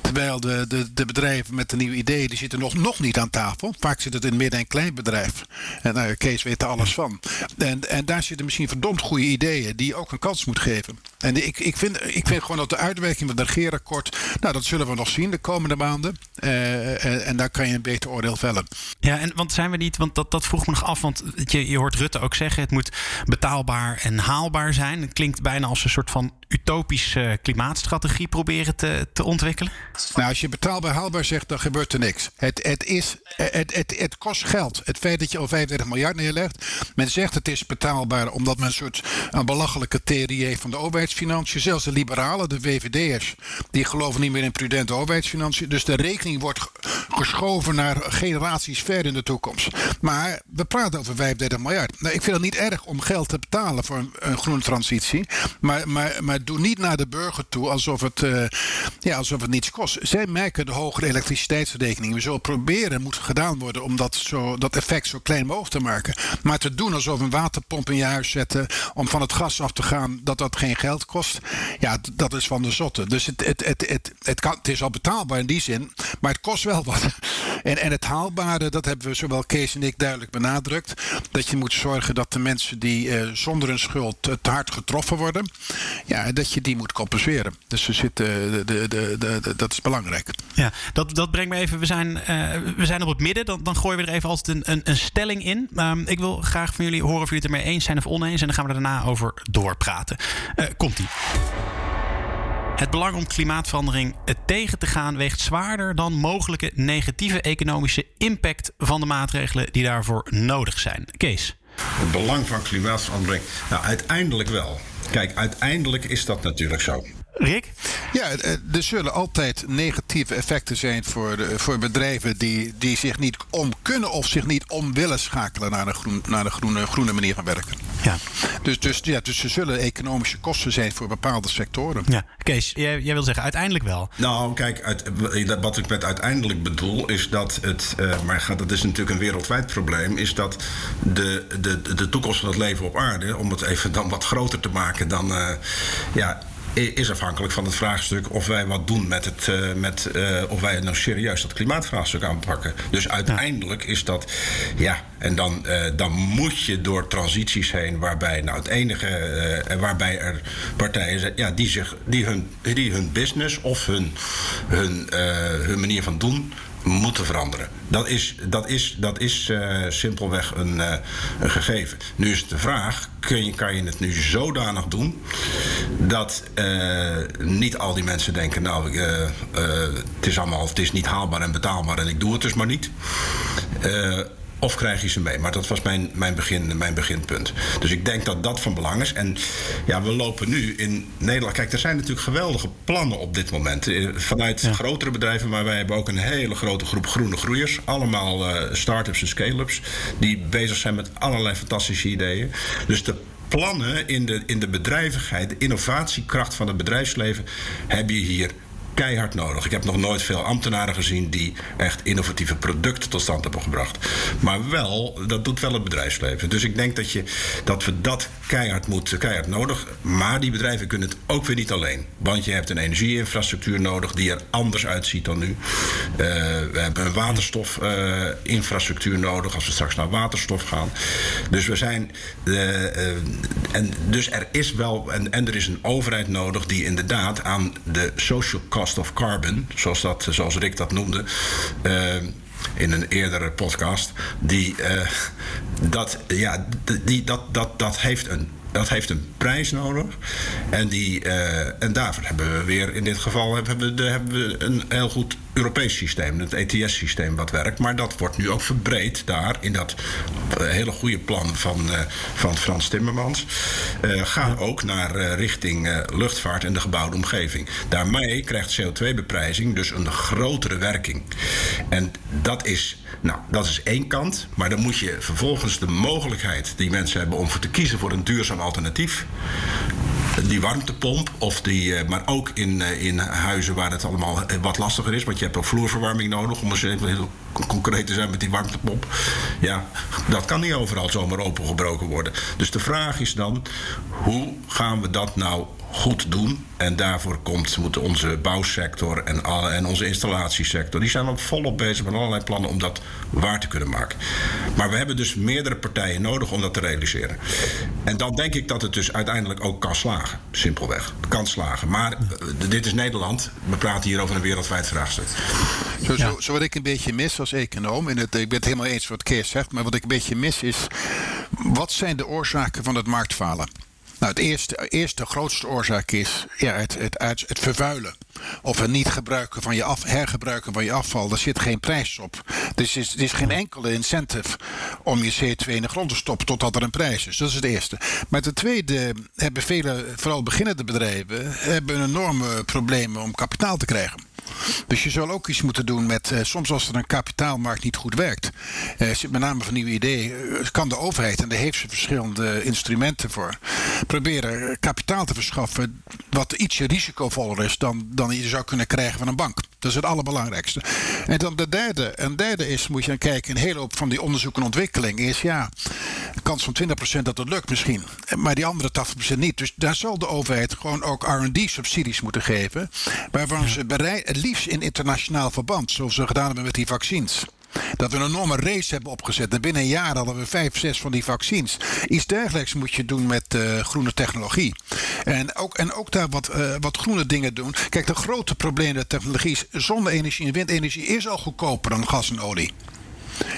[0.00, 3.30] Terwijl de, de, de bedrijven met de nieuwe ideeën, die zitten nog, nog niet aan
[3.30, 3.74] tafel.
[3.78, 5.42] Vaak zit het in midden- en klein bedrijf.
[5.82, 7.20] En nou, Kees weet er alles van.
[7.58, 10.98] En, en daar zitten misschien verdomd goede ideeën die je ook een kans moet geven.
[11.20, 14.64] En ik, ik, vind, ik vind gewoon dat de uitwerking van het regeerakkoord, nou dat
[14.64, 16.16] zullen we nog zien de komende maanden.
[16.44, 18.66] Uh, en, en, daar kan je een beter oordeel vellen.
[19.00, 21.68] Ja, en want zijn we niet, want dat, dat vroeg me nog af, want je,
[21.68, 22.92] je hoort Rutte ook zeggen, het moet
[23.24, 25.00] betaalbaar en haalbaar zijn.
[25.00, 29.72] Het klinkt bijna als een soort van utopische klimaatstrategie proberen te, te ontwikkelen.
[30.14, 32.30] Nou, als je betaalbaar haalbaar zegt, dan gebeurt er niks.
[32.36, 34.80] Het, het, is, het, het, het kost geld.
[34.84, 36.66] Het feit dat je al 35 miljard neerlegt.
[36.94, 40.76] Men zegt het is betaalbaar omdat men een soort een belachelijke theorie heeft van de
[40.76, 41.60] overheidsfinanciën.
[41.60, 43.34] Zelfs de liberalen, de VVD'ers,
[43.70, 45.68] die geloven niet meer in prudente overheidsfinanciën.
[45.68, 46.70] Dus de rekening wordt
[47.08, 49.68] geschoven naar generaties ver in de toekomst.
[50.00, 52.00] Maar we praten over 35 miljard.
[52.00, 55.28] Nou, ik vind het niet erg om geld te betalen voor een, een groene transitie.
[55.60, 58.44] Maar, maar, maar doe niet naar de burger toe alsof het, uh,
[59.00, 59.98] ja, alsof het niets kost.
[60.02, 62.14] Zij merken de hogere elektriciteitsrekening.
[62.14, 65.80] We zullen proberen, moet gedaan worden, om dat, zo, dat effect zo klein mogelijk te
[65.80, 66.14] maken.
[66.42, 69.72] Maar te doen alsof een waterpomp in je huis zetten om van het gas af
[69.72, 71.38] te gaan, dat dat geen geld kost.
[71.78, 73.08] Ja, dat is van de zotte.
[73.08, 76.32] Dus het, het, het, het, het, kan, het is al betaalbaar in die zin, maar
[76.32, 77.02] het kost wel wat.
[77.62, 81.02] En, en het haalbare, dat hebben we zowel Kees en ik duidelijk benadrukt.
[81.30, 85.16] Dat je moet zorgen dat de mensen die uh, zonder een schuld te hard getroffen
[85.16, 85.50] worden,
[86.06, 87.54] ja, dat je die moet compenseren.
[87.66, 88.26] Dus we zitten,
[88.66, 90.30] de, de, de, de, dat is belangrijk.
[90.54, 91.78] Ja, dat, dat brengt me even.
[91.78, 92.26] We zijn, uh,
[92.76, 93.44] we zijn op het midden.
[93.44, 95.70] Dan, dan gooien we er even altijd een, een, een stelling in.
[95.76, 98.40] Um, ik wil graag van jullie horen of jullie het ermee eens zijn of oneens.
[98.40, 100.16] En dan gaan we er daarna over doorpraten.
[100.56, 101.06] Uh, Komt-ie.
[102.76, 104.16] Het belang om klimaatverandering
[104.46, 110.26] tegen te gaan weegt zwaarder dan mogelijke negatieve economische impact van de maatregelen die daarvoor
[110.30, 111.04] nodig zijn.
[111.16, 111.56] Kees.
[111.80, 113.42] Het belang van klimaatverandering?
[113.70, 114.80] Nou, uiteindelijk wel.
[115.10, 117.02] Kijk, uiteindelijk is dat natuurlijk zo.
[117.32, 117.72] Rick?
[118.12, 118.30] Ja,
[118.72, 123.72] er zullen altijd negatieve effecten zijn voor, de, voor bedrijven die, die zich niet om
[123.82, 127.34] kunnen of zich niet om willen schakelen naar de, groen, naar de groene, groene manier
[127.34, 127.76] van werken.
[128.02, 128.16] Ja.
[128.62, 132.04] Dus, dus, ja, dus er zullen economische kosten zijn voor bepaalde sectoren.
[132.08, 132.24] Ja.
[132.42, 134.08] Kees, jij, jij wil zeggen uiteindelijk wel.
[134.16, 135.02] Nou, kijk, uit,
[135.60, 139.66] wat ik met uiteindelijk bedoel is dat het, uh, maar dat is natuurlijk een wereldwijd
[139.66, 140.56] probleem, is dat
[141.02, 144.60] de, de, de toekomst van het leven op aarde, om het even dan wat groter
[144.60, 145.48] te maken dan, uh,
[146.14, 149.46] ja, is afhankelijk van het vraagstuk of wij wat doen met het.
[149.46, 152.74] Uh, met, uh, of wij nou serieus dat klimaatvraagstuk aanpakken.
[152.90, 154.32] Dus uiteindelijk is dat.
[154.76, 159.08] Ja, en dan, uh, dan moet je door transities heen waarbij nou het enige.
[159.78, 160.40] waarbij er
[160.76, 164.12] partijen zijn ja, die, zich, die, hun, die hun business of hun,
[164.66, 165.06] hun,
[165.62, 166.52] hun manier van doen
[166.82, 167.68] moeten veranderen.
[167.88, 170.94] Dat is, dat is, dat is uh, simpelweg een, uh,
[171.40, 171.98] een, gegeven.
[172.16, 175.22] Nu is de vraag: kun je, kan je het nu zodanig doen
[175.98, 178.98] dat uh, niet al die mensen denken: nou,
[180.16, 182.66] het is allemaal, het is niet haalbaar en betaalbaar en ik doe het dus maar
[182.66, 182.90] niet.
[184.60, 185.38] Of krijg je ze mee?
[185.38, 187.52] Maar dat was mijn, mijn, begin, mijn beginpunt.
[187.80, 189.12] Dus ik denk dat dat van belang is.
[189.12, 189.36] En
[189.86, 191.54] ja, we lopen nu in Nederland.
[191.54, 193.86] Kijk, er zijn natuurlijk geweldige plannen op dit moment.
[193.86, 194.72] Eh, vanuit ja.
[194.72, 197.78] grotere bedrijven, maar wij hebben ook een hele grote groep groene groeiers.
[197.84, 199.80] Allemaal uh, start-ups en scale-ups.
[200.18, 202.52] Die bezig zijn met allerlei fantastische ideeën.
[202.86, 203.14] Dus de
[203.48, 207.44] plannen in de, in de bedrijvigheid, de innovatiekracht van het bedrijfsleven,
[207.86, 208.50] heb je hier
[209.00, 209.64] keihard nodig.
[209.64, 213.98] Ik heb nog nooit veel ambtenaren gezien die echt innovatieve producten tot stand hebben gebracht.
[214.40, 216.50] Maar wel, dat doet wel het bedrijfsleven.
[216.50, 217.24] Dus ik denk dat, je,
[217.64, 219.86] dat we dat keihard moeten, keihard nodig.
[220.00, 222.06] Maar die bedrijven kunnen het ook weer niet alleen.
[222.18, 225.46] Want je hebt een energieinfrastructuur nodig die er anders uitziet dan nu.
[225.46, 225.56] Uh,
[226.72, 230.90] we hebben een waterstofinfrastructuur nodig als we straks naar waterstof gaan.
[231.50, 232.10] Dus we zijn.
[232.44, 232.96] Uh,
[233.72, 235.12] en dus er is wel.
[235.12, 239.68] En, en er is een overheid nodig die inderdaad aan de social cost of carbon,
[239.74, 241.24] zoals, dat, zoals Rick dat noemde
[242.74, 244.12] in een eerdere podcast.
[244.38, 245.06] Die, uh,
[245.82, 246.66] dat, ja,
[247.04, 250.06] die, dat, dat, dat heeft een dat heeft een prijs nodig.
[250.70, 254.32] En, die, uh, en daarvoor hebben we weer in dit geval hebben we, de, hebben
[254.32, 257.78] we een heel goed Europees systeem, het ETS-systeem wat werkt.
[257.78, 259.94] Maar dat wordt nu ook verbreed daar in dat
[260.60, 262.00] uh, hele goede plan van, uh,
[262.34, 263.46] van Frans Timmermans.
[264.02, 267.68] ga ook naar richting luchtvaart en de gebouwde omgeving.
[267.88, 271.22] Daarmee krijgt CO2-beprijzing dus een grotere werking.
[271.88, 274.46] En dat is nou, dat is één kant.
[274.54, 278.24] Maar dan moet je vervolgens de mogelijkheid die mensen hebben om te kiezen voor een
[278.24, 279.26] duurzaam alternatief.
[280.48, 285.24] Die warmtepomp, of die, maar ook in, in huizen waar het allemaal wat lastiger is.
[285.24, 287.30] Want je hebt ook vloerverwarming nodig, om eens even heel
[287.66, 289.06] concreet te zijn met die warmtepomp.
[289.60, 289.86] Ja,
[290.28, 292.32] dat kan niet overal zomaar opengebroken worden.
[292.56, 293.62] Dus de vraag is dan,
[294.08, 296.66] hoe gaan we dat nou goed doen.
[296.76, 301.00] En daarvoor komt, moet onze bouwsector en, en onze installatiesector...
[301.00, 303.00] die zijn al volop bezig met allerlei plannen om dat
[303.30, 304.18] waar te kunnen maken.
[304.76, 307.38] Maar we hebben dus meerdere partijen nodig om dat te realiseren.
[308.04, 310.40] En dan denk ik dat het dus uiteindelijk ook kan slagen.
[310.50, 311.12] Simpelweg.
[311.20, 311.88] Het kan slagen.
[311.88, 312.16] Maar
[312.68, 313.50] dit is Nederland.
[313.68, 315.26] We praten hier over een wereldwijd vraagstuk.
[316.04, 318.08] Zo, zo, zo wat ik een beetje mis als econoom...
[318.08, 319.72] en het, ik ben het helemaal eens wat Kees zegt...
[319.72, 320.86] maar wat ik een beetje mis is...
[321.50, 323.89] wat zijn de oorzaken van het marktfalen?
[324.20, 328.14] Nou, het eerste, eerste grootste oorzaak is ja, het, het, het, vervuilen.
[328.62, 331.28] Of het niet gebruiken van je af, hergebruiken van je afval.
[331.28, 332.42] Daar zit geen prijs op.
[332.74, 334.58] Dus er is, is geen enkele incentive
[335.02, 337.36] om je CO2 in de grond te stoppen totdat er een prijs is.
[337.36, 337.98] Dat is het eerste.
[338.28, 344.29] Maar ten tweede hebben vele, vooral beginnende bedrijven, hebben enorme problemen om kapitaal te krijgen.
[344.86, 347.96] Dus je zal ook iets moeten doen met, uh, soms als er een kapitaalmarkt niet
[347.96, 348.50] goed werkt,
[348.98, 351.88] uh, zit met name van nieuwe ideeën, uh, kan de overheid, en daar heeft ze
[351.88, 353.58] verschillende instrumenten voor,
[354.06, 359.28] proberen kapitaal te verschaffen wat ietsje risicovoller is dan, dan je zou kunnen krijgen van
[359.28, 359.58] een bank.
[359.78, 360.82] Dat is het allerbelangrijkste.
[361.26, 364.08] En dan de derde, en derde is, moet je dan kijken, een hele hoop van
[364.08, 365.70] die onderzoek en ontwikkeling is, ja,
[366.42, 366.76] kans van
[367.18, 368.02] 20% dat het lukt misschien,
[368.36, 368.90] maar die andere
[369.34, 369.58] 80% niet.
[369.58, 372.90] Dus daar zal de overheid gewoon ook R&D-subsidies moeten geven,
[373.30, 377.44] waarvan ze bereid, het in internationaal verband, zoals we gedaan hebben met die vaccins.
[377.96, 379.54] Dat we een enorme race hebben opgezet.
[379.54, 381.76] En binnen een jaar hadden we vijf, zes van die vaccins.
[382.06, 384.74] Iets dergelijks moet je doen met uh, groene technologie.
[385.24, 387.74] En ook, en ook daar wat, uh, wat groene dingen doen.
[387.88, 389.66] Kijk, de grote probleem met technologie is...
[389.70, 392.72] zonne-energie en windenergie is al goedkoper dan gas en olie.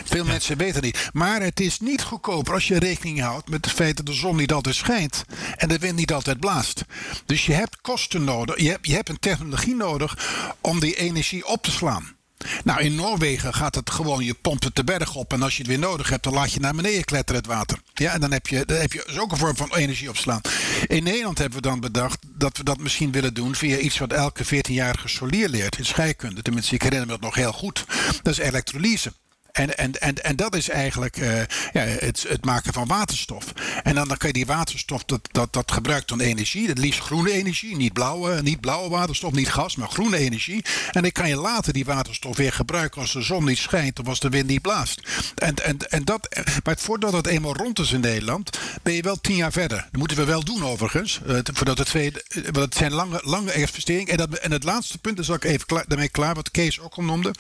[0.05, 0.31] Veel ja.
[0.31, 1.11] mensen weten niet.
[1.13, 4.37] Maar het is niet goedkoper als je rekening houdt met het feit dat de zon
[4.37, 5.25] niet altijd schijnt
[5.57, 6.85] en de wind niet altijd blaast.
[7.27, 10.19] Dus je hebt kosten nodig, je hebt, je hebt een technologie nodig
[10.61, 12.21] om die energie op te slaan.
[12.65, 15.33] Nou, in Noorwegen gaat het gewoon, je pompt het de berg op.
[15.33, 17.79] En als je het weer nodig hebt, dan laat je naar beneden kletteren het water.
[17.95, 20.41] Ja, en dan heb je, dan heb je dus ook een vorm van energie opslaan.
[20.87, 24.13] In Nederland hebben we dan bedacht dat we dat misschien willen doen via iets wat
[24.13, 26.43] elke 14-jarige solier leert in scheikunde.
[26.43, 27.85] Tenminste, ik herinner me dat nog heel goed.
[28.23, 29.13] Dat is elektrolyse.
[29.53, 31.39] En, en, en, en dat is eigenlijk uh,
[31.73, 33.45] ja, het, het, maken van waterstof.
[33.83, 36.69] En dan, dan kan je die waterstof, dat, dat, dat gebruikt dan energie.
[36.69, 37.77] Het liefst groene energie.
[37.77, 40.65] Niet blauwe, niet blauwe waterstof, niet gas, maar groene energie.
[40.91, 44.07] En dan kan je later die waterstof weer gebruiken als de zon niet schijnt of
[44.07, 45.01] als de wind niet blaast.
[45.35, 46.29] En, en, en dat,
[46.65, 49.89] maar voordat het eenmaal rond is in Nederland, ben je wel tien jaar verder.
[49.91, 51.21] Dat moeten we wel doen overigens.
[51.27, 54.09] Uh, voordat het tweede, want het zijn lange, lange investeringen.
[54.09, 57.03] En, dat, en het laatste punt, is ik even daarmee klaar, wat Kees ook al
[57.03, 57.35] noemde,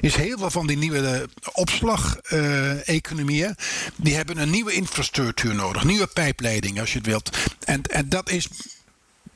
[0.00, 3.56] is heel veel van die nieuwe opslag-economieën,
[3.96, 5.84] die hebben een nieuwe infrastructuur nodig.
[5.84, 7.36] Nieuwe pijpleidingen, als je het wilt.
[7.64, 8.48] En, en dat is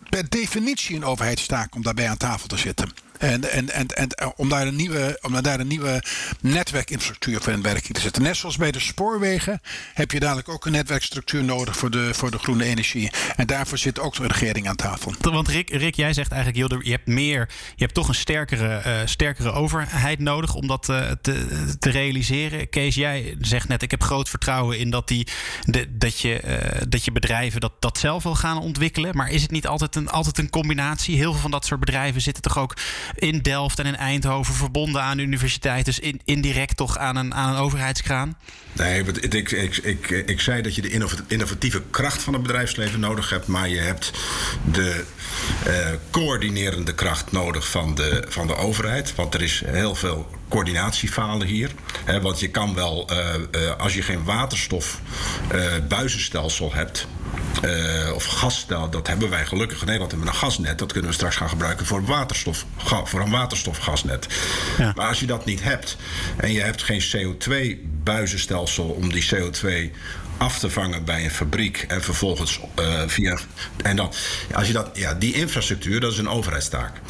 [0.09, 2.92] per definitie een overheidstaak om daarbij aan tafel te zitten.
[3.20, 6.02] En, en, en, en om, daar een nieuwe, om daar een nieuwe
[6.40, 8.22] netwerkinfrastructuur voor in werking te zetten.
[8.22, 9.61] Net zoals bij de spoorwegen
[9.94, 13.11] heb je dadelijk ook een netwerkstructuur nodig voor de, voor de groene energie.
[13.37, 15.14] En daarvoor zit ook de regering aan tafel.
[15.20, 19.06] Want Rick, Rick jij zegt eigenlijk, je hebt meer, je hebt toch een sterkere, uh,
[19.06, 21.46] sterkere overheid nodig om dat uh, te,
[21.78, 22.68] te realiseren.
[22.68, 25.26] Kees, jij zegt net, ik heb groot vertrouwen in dat, die,
[25.64, 26.40] de, dat, je,
[26.88, 29.16] dat je bedrijven dat, dat zelf wil gaan ontwikkelen.
[29.16, 31.16] Maar is het niet altijd een, altijd een combinatie?
[31.16, 32.76] Heel veel van dat soort bedrijven zitten toch ook
[33.14, 35.85] in Delft en in Eindhoven verbonden aan de universiteit.
[35.85, 38.37] Dus in, indirect toch aan een, aan een overheidskraan?
[38.73, 43.31] Nee, ik, ik, ik, ik, zei dat je de innovatieve kracht van het bedrijfsleven nodig
[43.31, 44.12] hebt, maar je hebt
[44.70, 45.05] de
[45.66, 49.14] uh, coördinerende kracht nodig van de, van de overheid.
[49.14, 51.70] Want er is heel veel coördinatiefalen hier.
[52.23, 55.01] Want je kan wel, uh, uh, als je geen waterstof
[55.88, 57.07] buizenstelsel hebt,
[57.64, 60.78] uh, of gasstelsel, dat hebben wij gelukkig in Nederland hebben we een gasnet.
[60.78, 62.64] Dat kunnen we straks gaan gebruiken voor, waterstof,
[63.04, 64.26] voor een waterstofgasnet.
[64.78, 64.92] Ja.
[64.96, 65.96] Maar als je dat niet hebt
[66.36, 69.90] en je hebt geen CO2-buizenstelsel om die CO2
[70.40, 73.38] af te vangen bij een fabriek en vervolgens uh, via.
[73.83, 74.12] En dan,
[74.55, 77.00] als je dat, ja, die infrastructuur, dat is een overheidstaak.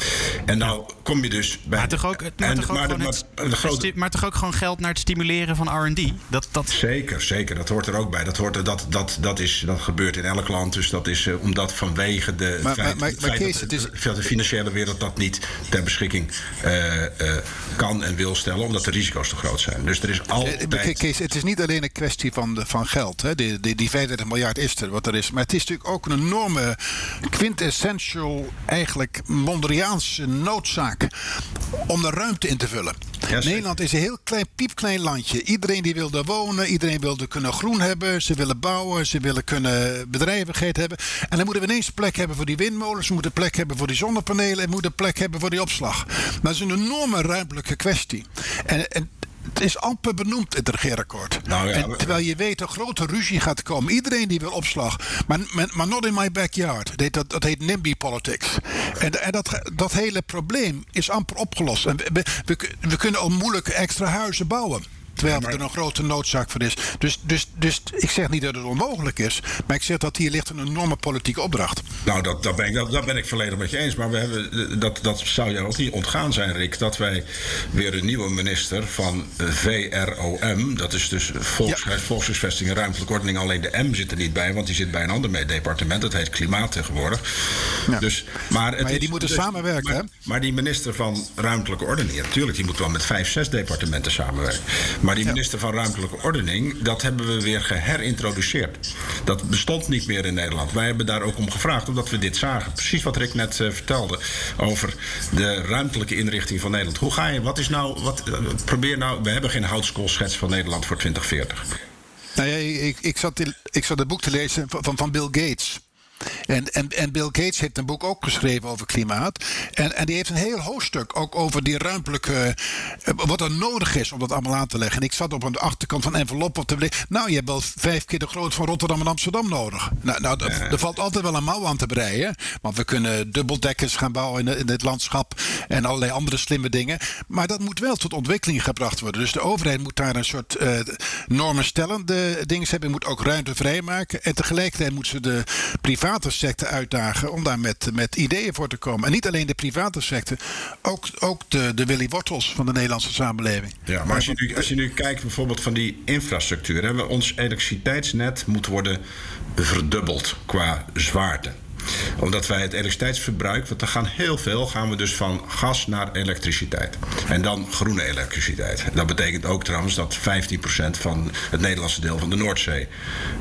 [0.45, 1.79] En nou kom je dus bij.
[1.79, 4.79] Maar toch ook, maar, toch ook maar, het, de grote, maar toch ook gewoon geld
[4.79, 6.11] naar het stimuleren van RD?
[6.27, 6.69] Dat, dat...
[6.69, 7.55] Zeker, zeker.
[7.55, 8.23] Dat hoort er ook bij.
[8.23, 10.73] Dat, hoort, dat, dat, dat, is, dat gebeurt in elk land.
[10.73, 12.59] Dus dat is uh, omdat vanwege de.
[12.63, 13.87] Maar, feit, maar, maar, Kees, dat, het is...
[14.01, 15.39] de financiële wereld dat niet
[15.69, 16.31] ter beschikking
[16.65, 17.03] uh,
[17.75, 19.85] kan en wil stellen, omdat de risico's te groot zijn.
[19.85, 20.97] Dus er is altijd.
[20.97, 23.20] Kees, het is niet alleen een kwestie van, de, van geld.
[23.21, 23.35] Hè.
[23.35, 25.31] Die, die, die 35 miljard is er, wat er is.
[25.31, 26.77] Maar het is natuurlijk ook een enorme
[27.29, 31.07] quintessential, eigenlijk Mondriaanse noodzaak
[31.87, 32.95] om de ruimte in te vullen.
[33.29, 35.43] Nederland is een heel klein, piepklein landje.
[35.43, 38.21] Iedereen die wil er wonen, iedereen wil er kunnen groen hebben.
[38.21, 40.97] Ze willen bouwen, ze willen kunnen bedrijvigheid hebben.
[41.29, 43.07] En dan moeten we ineens plek hebben voor die windmolens.
[43.07, 44.57] We moeten plek hebben voor die zonnepanelen.
[44.57, 46.07] En we moeten plek hebben voor die opslag.
[46.07, 48.25] Maar dat is een enorme ruimtelijke kwestie.
[48.65, 49.09] En, en
[49.53, 51.47] het is amper benoemd in het regeerakkoord.
[51.47, 53.93] Nou ja, en terwijl je weet, een grote ruzie gaat komen.
[53.93, 54.99] Iedereen die wil opslag.
[55.27, 55.39] Maar,
[55.73, 56.97] maar not in my backyard.
[56.97, 58.57] Dat, dat, dat heet NIMBY politics.
[58.99, 61.85] En, en dat, dat hele probleem is amper opgelost.
[61.85, 64.83] En we, we, we kunnen al moeilijk extra huizen bouwen.
[65.21, 66.73] Terwijl er een grote noodzaak voor is.
[66.99, 69.39] Dus, dus, dus ik zeg niet dat het onmogelijk is.
[69.65, 71.81] Maar ik zeg dat hier ligt een enorme politieke opdracht.
[72.03, 73.95] Nou, dat, dat, ben, ik, dat, dat ben ik volledig met je eens.
[73.95, 76.79] Maar we hebben, dat, dat zou je ook niet ontgaan zijn, Rick.
[76.79, 77.23] Dat wij
[77.71, 80.77] weer een nieuwe minister van VROM.
[80.77, 82.05] Dat is dus Volkshuis, ja.
[82.05, 83.37] Volkshuisvesting en Ruimtelijke Ordening.
[83.37, 86.01] Alleen de M zit er niet bij, want die zit bij een ander departement.
[86.01, 87.21] Dat heet Klimaat tegenwoordig.
[87.87, 87.99] Ja.
[87.99, 90.09] Dus, maar maar die moeten dus, samenwerken, maar, hè?
[90.23, 94.59] Maar die minister van Ruimtelijke Ordening, natuurlijk, die moet wel met vijf, zes departementen samenwerken.
[94.99, 98.95] Maar die minister van Ruimtelijke Ordening, dat hebben we weer geherintroduceerd.
[99.23, 100.71] Dat bestond niet meer in Nederland.
[100.71, 102.71] Wij hebben daar ook om gevraagd, omdat we dit zagen.
[102.71, 104.19] Precies wat Rick net uh, vertelde
[104.57, 104.93] over
[105.35, 106.97] de ruimtelijke inrichting van Nederland.
[106.97, 110.49] Hoe ga je, wat is nou, wat, uh, probeer nou, we hebben geen houtskoolschets van
[110.49, 111.65] Nederland voor 2040.
[112.35, 115.79] Nou ja, ik, ik, zat, ik zat het boek te lezen van, van Bill Gates.
[116.45, 119.43] En, en, en Bill Gates heeft een boek ook geschreven over klimaat.
[119.73, 122.55] En, en die heeft een heel hoofdstuk ook over die ruimtelijke.
[123.03, 124.97] Eh, wat er nodig is om dat allemaal aan te leggen.
[124.97, 126.89] En ik zat op een achterkant van envelop op te.
[127.09, 129.89] Nou, je hebt wel vijf keer de grootte van Rotterdam en Amsterdam nodig.
[130.01, 132.35] Nou, nou er valt altijd wel een mouw aan te breien.
[132.61, 135.41] Want we kunnen dubbeldekkers gaan bouwen in, in het landschap.
[135.67, 136.99] En allerlei andere slimme dingen.
[137.27, 139.21] Maar dat moet wel tot ontwikkeling gebracht worden.
[139.21, 140.79] Dus de overheid moet daar een soort uh,
[141.27, 142.91] normen stellende dingen hebben.
[142.91, 144.23] Moet ook ruimte vrijmaken.
[144.23, 145.43] En tegelijkertijd moet ze de
[145.81, 149.05] private sector uitdagen om daar met, met ideeën voor te komen.
[149.05, 150.37] En niet alleen de private sector,
[150.81, 153.73] ook, ook de, de Willy Wortels van de Nederlandse samenleving.
[153.85, 157.33] Ja, maar als je nu, als je nu kijkt bijvoorbeeld van die infrastructuur, hebben ons
[157.35, 158.99] elektriciteitsnet moet worden
[159.55, 161.51] verdubbeld qua zwaarte
[162.19, 166.11] omdat wij het elektriciteitsverbruik, want er gaan heel veel, gaan we dus van gas naar
[166.11, 166.97] elektriciteit.
[167.27, 168.83] En dan groene elektriciteit.
[168.93, 170.21] Dat betekent ook trouwens dat 15%
[170.91, 172.87] van het Nederlandse deel van de Noordzee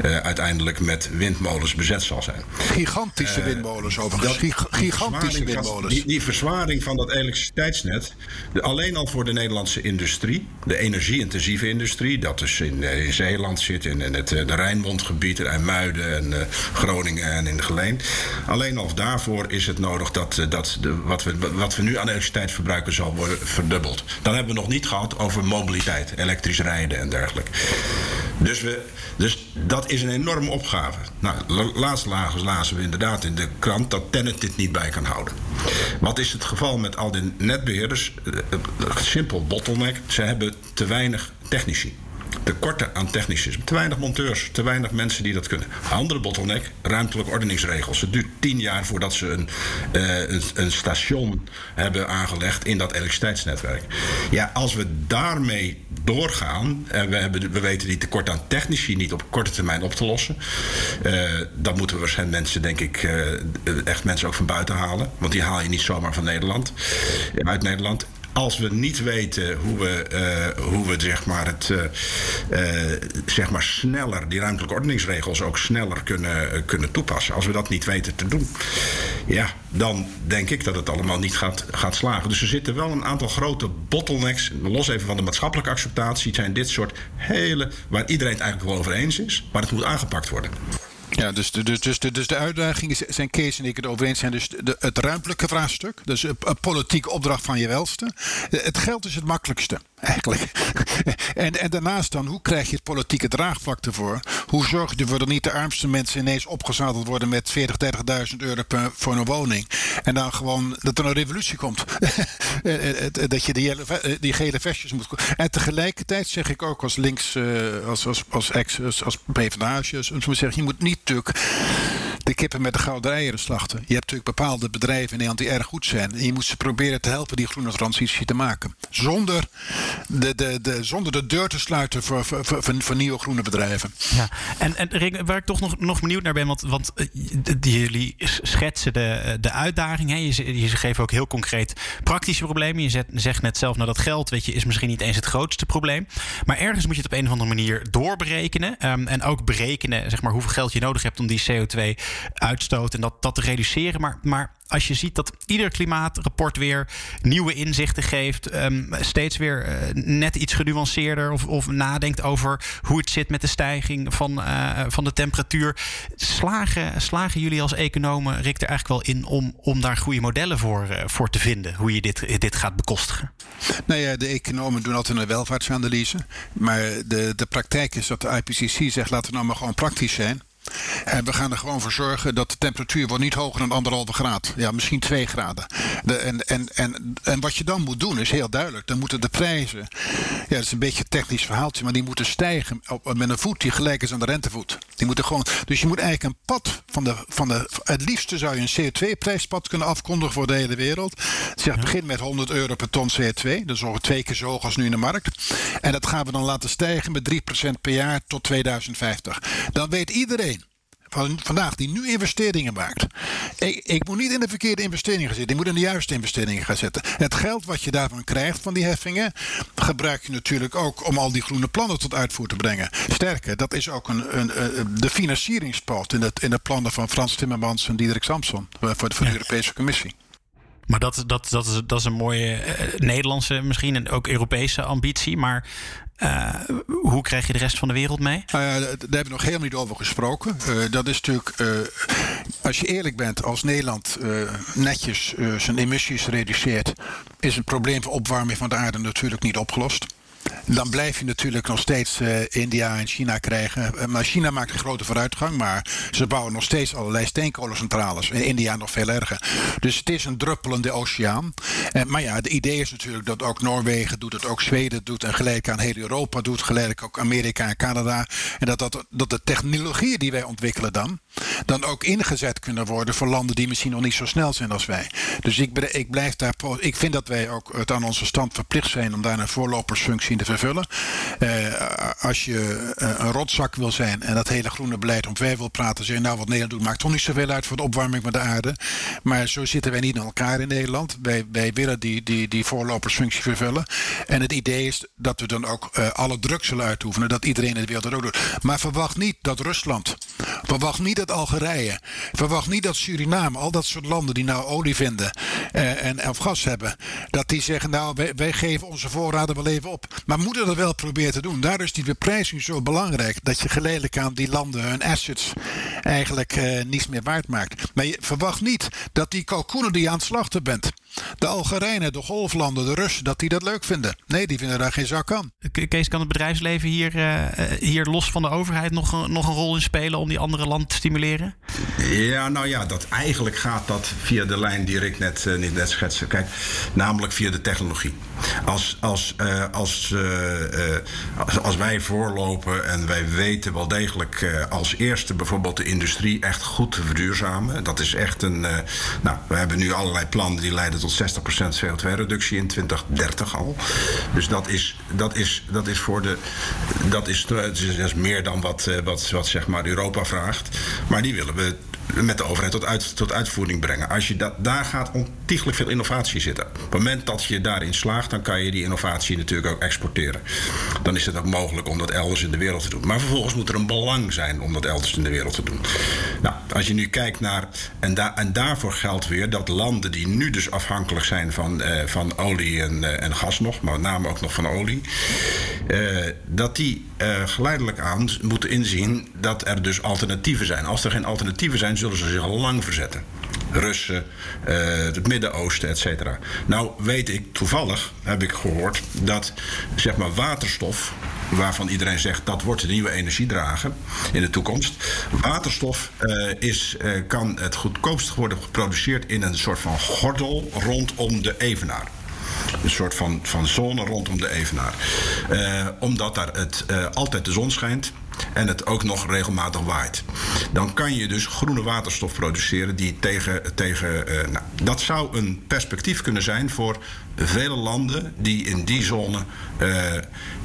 [0.04, 2.42] uh, uiteindelijk met windmolens bezet zal zijn.
[2.56, 4.38] Gigantische uh, windmolens overigens.
[4.38, 5.94] Dat, Gigantische windmolens.
[5.94, 8.14] Die, die, verzwaring van dat elektriciteitsnet,
[8.52, 13.12] de, alleen al voor de Nederlandse industrie, de energie-intensieve industrie, dat dus in, uh, in
[13.12, 18.00] Zeeland zit, in, in het de Rijnmondgebied, in Muiden en Groningen en in de Geleen.
[18.46, 21.96] Alleen al daarvoor is het nodig dat, eh, dat de, wat, we, wat we nu
[21.98, 24.04] aan elektriciteit verbruiken zal worden verdubbeld.
[24.22, 27.50] Dan hebben we nog niet gehad over mobiliteit, elektrisch rijden en dergelijke.
[28.38, 30.98] Dus, we, dus dat is een enorme opgave.
[31.18, 31.36] Nou,
[31.74, 32.06] laatst
[32.42, 35.34] lazen we inderdaad in de krant dat Tennet dit niet bij kan houden.
[36.00, 38.14] Wat is het geval met al die netbeheerders?
[38.24, 40.00] Eh, eh, simpel bottleneck.
[40.06, 41.96] Ze hebben te weinig technici
[42.42, 43.58] tekorten aan technici.
[43.64, 45.66] Te weinig monteurs, te weinig mensen die dat kunnen.
[45.90, 48.00] Andere bottleneck, ruimtelijke ordeningsregels.
[48.00, 49.48] Het duurt tien jaar voordat ze een,
[49.92, 53.82] uh, een, een, station hebben aangelegd in dat elektriciteitsnetwerk.
[54.30, 59.12] Ja, als we daarmee doorgaan, en we, hebben, we weten die tekort aan technici niet
[59.12, 60.36] op korte termijn op te lossen,
[61.06, 65.10] uh, dan moeten we waarschijnlijk mensen, denk ik, uh, echt mensen ook van buiten halen.
[65.18, 66.72] Want die haal je niet zomaar van Nederland,
[67.44, 71.82] uit Nederland als we niet weten hoe we, uh, hoe we zeg maar het, uh,
[72.50, 72.92] uh,
[73.26, 77.34] zeg maar sneller, die ruimtelijke ordeningsregels ook sneller kunnen, kunnen toepassen.
[77.34, 78.48] Als we dat niet weten te doen,
[79.26, 82.28] ja, dan denk ik dat het allemaal niet gaat, gaat slagen.
[82.28, 84.50] Dus er zitten wel een aantal grote bottlenecks.
[84.62, 86.34] Los even van de maatschappelijke acceptatie.
[86.34, 87.70] zijn dit soort hele.
[87.88, 89.48] waar iedereen het eigenlijk wel over eens is.
[89.52, 90.50] maar het moet aangepakt worden.
[91.10, 94.18] Ja, dus de, dus, dus, dus de uitdagingen zijn Kees en ik het over eens
[94.18, 94.32] zijn.
[94.32, 96.00] Dus de, het ruimtelijke vraagstuk.
[96.04, 98.12] Dus een, een politieke opdracht van je welste.
[98.50, 100.50] Het geld is het makkelijkste, eigenlijk.
[101.34, 104.20] en, en daarnaast dan, hoe krijg je het politieke draagvlak ervoor?
[104.50, 107.76] Hoe zorg je ervoor dat niet de armste mensen ineens opgezadeld worden met 40,
[108.30, 108.62] 30.000 euro
[108.94, 109.66] voor een woning?
[110.02, 111.84] En dan gewoon dat er een revolutie komt.
[113.28, 113.74] dat je die,
[114.20, 115.06] die gele vestjes moet.
[115.36, 117.36] En tegelijkertijd zeg ik ook als links,
[117.86, 119.18] als, als, als ex, als, als
[120.54, 121.38] je moet niet natuurlijk
[122.30, 123.78] de kippen met de gouden eieren slachten.
[123.86, 126.12] Je hebt natuurlijk bepaalde bedrijven in Nederland die erg goed zijn.
[126.12, 128.74] En je moet ze proberen te helpen die groene transitie te maken.
[128.90, 129.44] Zonder
[130.06, 132.44] de, de, de, zonder de deur te sluiten voor, voor,
[132.78, 133.94] voor, nieuwe groene bedrijven.
[134.14, 137.06] Ja, en, en waar ik toch nog, nog benieuwd naar ben, want, want eh,
[137.60, 140.10] jullie schetsen de, de uitdaging.
[140.10, 140.16] Hè?
[140.16, 141.72] Je, je ook heel concreet
[142.04, 142.82] praktische problemen.
[142.82, 145.66] Je zegt net zelf, nou dat geld weet je, is misschien niet eens het grootste
[145.66, 146.06] probleem.
[146.44, 148.86] Maar ergens moet je het op een of andere manier doorberekenen.
[148.86, 151.38] Um, en ook berekenen zeg maar, hoeveel geld je nodig hebt om die
[152.20, 154.00] CO2-uitstoot en dat, dat te reduceren.
[154.00, 156.88] Maar, maar als je ziet dat ieder klimaatrapport weer
[157.22, 162.98] nieuwe inzichten geeft, um, steeds weer uh, net iets genuanceerder of, of, nadenkt over hoe
[162.98, 165.76] het zit met de stijging van, uh, van de temperatuur.
[166.14, 170.58] Slagen, slagen jullie als economen, Rick, er eigenlijk wel in om, om daar goede modellen
[170.58, 173.30] voor, uh, voor te vinden, hoe je dit, dit gaat bekostigen?
[173.84, 176.18] Nou ja, de economen doen altijd een welvaartsanalyse.
[176.52, 180.12] Maar de, de praktijk is dat de IPCC zegt: laten we nou maar gewoon praktisch
[180.12, 180.42] zijn.
[181.04, 184.12] En we gaan er gewoon voor zorgen dat de temperatuur wordt niet hoger dan anderhalve
[184.12, 184.52] graad.
[184.56, 185.66] Ja, misschien twee graden.
[186.02, 188.86] De, en, en, en, en wat je dan moet doen is heel duidelijk.
[188.86, 189.88] Dan moeten de prijzen.
[190.48, 191.84] Ja, dat is een beetje een technisch verhaaltje.
[191.84, 194.78] Maar die moeten stijgen op, met een voet die gelijk is aan de rentevoet.
[194.96, 197.14] Die moeten gewoon, dus je moet eigenlijk een pad van de.
[197.28, 201.22] Van de het liefste zou je een CO2-prijspad kunnen afkondigen voor de hele wereld.
[201.54, 203.64] Zegt, begin met 100 euro per ton CO2.
[203.64, 205.54] Dat is ongeveer twee keer zo hoog als nu in de markt.
[205.80, 207.30] En dat gaan we dan laten stijgen met
[207.66, 209.42] 3% per jaar tot 2050.
[209.72, 210.49] Dan weet iedereen
[211.10, 213.06] van vandaag die nu investeringen maakt.
[213.58, 215.56] Ik, ik, moet niet in de verkeerde investeringen gaan zitten.
[215.56, 217.02] Ik moet in de juiste investeringen gaan zetten.
[217.16, 219.32] Het geld wat je daarvan krijgt van die heffingen,
[219.74, 222.88] gebruik je natuurlijk ook om al die groene plannen tot uitvoer te brengen.
[223.08, 224.50] Sterker, dat is ook een, een,
[224.94, 229.14] de financieringspoot in, het, in de plannen van Frans Timmermans en Diederik Samson voor de,
[229.14, 230.14] voor de Europese Commissie.
[230.86, 234.82] Maar dat, dat, dat, is, dat is een mooie uh, Nederlandse, misschien en ook Europese
[234.82, 235.36] ambitie.
[235.36, 235.66] Maar
[236.22, 236.54] uh,
[236.86, 238.44] hoe krijg je de rest van de wereld mee?
[238.52, 240.56] Nou daar hebben we nog helemaal niet over gesproken.
[240.68, 241.68] Uh, dat is natuurlijk, uh,
[242.62, 244.18] als je eerlijk bent, als Nederland
[244.74, 246.92] netjes zijn emissies reduceert,
[247.40, 250.06] is het probleem van opwarming van de aarde natuurlijk niet opgelost.
[250.66, 253.92] Dan blijf je natuurlijk nog steeds uh, India en China krijgen.
[253.94, 255.56] Uh, maar China maakt een grote vooruitgang.
[255.56, 258.30] Maar ze bouwen nog steeds allerlei steenkolencentrales.
[258.30, 259.42] In India nog veel erger.
[259.78, 261.54] Dus het is een druppelende oceaan.
[261.92, 265.24] Uh, maar ja, het idee is natuurlijk dat ook Noorwegen doet het, ook Zweden doet.
[265.24, 266.62] En gelijk aan heel Europa doet.
[266.62, 268.26] Gelijk ook Amerika en Canada.
[268.58, 271.18] En dat, dat, dat de technologieën die wij ontwikkelen dan.
[271.66, 274.86] dan ook ingezet kunnen worden voor landen die misschien nog niet zo snel zijn als
[274.86, 275.10] wij.
[275.40, 276.54] Dus ik, ik blijf daar.
[276.78, 280.29] Ik vind dat wij ook het aan onze stand verplicht zijn om daar een voorlopersfunctie
[280.38, 280.86] te vervullen.
[281.38, 281.50] Uh,
[282.20, 285.68] als je uh, een rotzak wil zijn en dat hele groene beleid om wij wil
[285.68, 288.32] praten, zeggen nou wat Nederland doet maakt toch niet zoveel uit voor de opwarming van
[288.32, 288.74] de aarde.
[289.22, 291.18] Maar zo zitten wij niet in elkaar in Nederland.
[291.22, 293.84] Wij, wij willen die, die, die voorlopersfunctie vervullen.
[294.26, 297.74] En het idee is dat we dan ook uh, alle druk zullen uitoefenen, dat iedereen
[297.74, 298.38] in de wereld dat ook doet.
[298.62, 300.16] Maar verwacht niet dat Rusland,
[300.62, 302.00] verwacht niet dat Algerije,
[302.32, 305.30] verwacht niet dat Suriname, al dat soort landen die nou olie vinden
[305.72, 306.96] en of gas hebben,
[307.30, 310.19] dat die zeggen nou wij, wij geven onze voorraden wel even op.
[310.26, 311.60] Maar moeten dat wel proberen te doen.
[311.60, 313.38] Daarom is die beprijzing zo belangrijk.
[313.42, 315.52] Dat je geleidelijk aan die landen hun assets
[316.00, 317.94] eigenlijk uh, niets meer waard maakt.
[317.94, 320.90] Maar je verwacht niet dat die kalkoenen die je aan het slachten bent.
[321.38, 324.16] De Algerijnen, de golflanden, de Russen, dat die dat leuk vinden.
[324.26, 325.52] Nee, die vinden daar geen zak aan.
[325.88, 327.44] Kees, kan het bedrijfsleven hier, uh,
[327.80, 330.88] hier los van de overheid nog, nog een rol in spelen om die andere landen
[330.88, 331.54] te stimuleren?
[331.96, 335.88] Ja, nou ja, dat, eigenlijk gaat dat via de lijn die Rick net, uh, net
[335.88, 336.26] schetste.
[336.26, 336.46] Kijk,
[336.92, 338.14] namelijk via de technologie.
[338.64, 339.34] Als, als,
[339.72, 340.20] als uh,
[341.36, 346.40] als, als, wij voorlopen en wij weten wel degelijk uh, als eerste bijvoorbeeld de industrie
[346.40, 347.84] echt goed te verduurzamen.
[347.84, 348.62] Dat is echt een.
[348.62, 348.78] Uh,
[349.20, 353.76] nou, we hebben nu allerlei plannen die leiden tot 60% CO2-reductie in 2030 al.
[354.34, 356.36] Dus dat is, dat is, dat is voor de.
[357.08, 360.78] Dat is, dat is meer dan wat, wat, wat zeg maar Europa vraagt.
[361.06, 361.74] Maar die willen we
[362.14, 364.08] met de overheid tot, uit, tot uitvoering brengen.
[364.08, 366.66] Als je dat, daar gaat ontiegelijk veel innovatie zitten.
[366.66, 370.40] Op het moment dat je daarin slaagt, dan kan je die innovatie natuurlijk ook exporteren.
[371.02, 373.06] Dan is het ook mogelijk om dat elders in de wereld te doen.
[373.06, 375.80] Maar vervolgens moet er een belang zijn om dat elders in de wereld te doen.
[376.42, 377.68] Nou, als je nu kijkt naar.
[378.00, 382.38] En, en daarvoor geldt weer dat landen die nu dus afhankelijk zijn van, uh, van
[382.38, 385.00] olie en, uh, en gas nog, maar met name ook nog van olie.
[385.88, 387.08] Uh, dat die
[387.44, 390.84] geleidelijk aan moeten inzien dat er dus alternatieven zijn.
[390.84, 393.22] Als er geen alternatieven zijn, zullen ze zich al lang verzetten.
[393.72, 394.24] Russen,
[394.64, 396.38] het Midden-Oosten, et cetera.
[396.66, 399.52] Nou weet ik toevallig, heb ik gehoord, dat
[399.96, 401.12] zeg maar waterstof
[401.50, 403.92] waarvan iedereen zegt dat wordt de nieuwe energiedrager
[404.32, 404.92] in de toekomst.
[405.30, 411.42] Waterstof uh, is, uh, kan het goedkoopst worden geproduceerd in een soort van gordel rondom
[411.42, 412.08] de evenaar.
[412.82, 414.94] Een soort van, van zone rondom de evenaar.
[415.50, 418.12] Uh, omdat daar het, altijd de zon schijnt
[418.52, 420.24] en het ook nog regelmatig waait.
[420.72, 423.74] Dan kan je dus groene waterstof produceren die tegen.
[423.74, 426.98] tegen uh, nou, dat zou een perspectief kunnen zijn voor
[427.36, 429.38] vele landen die in die zone.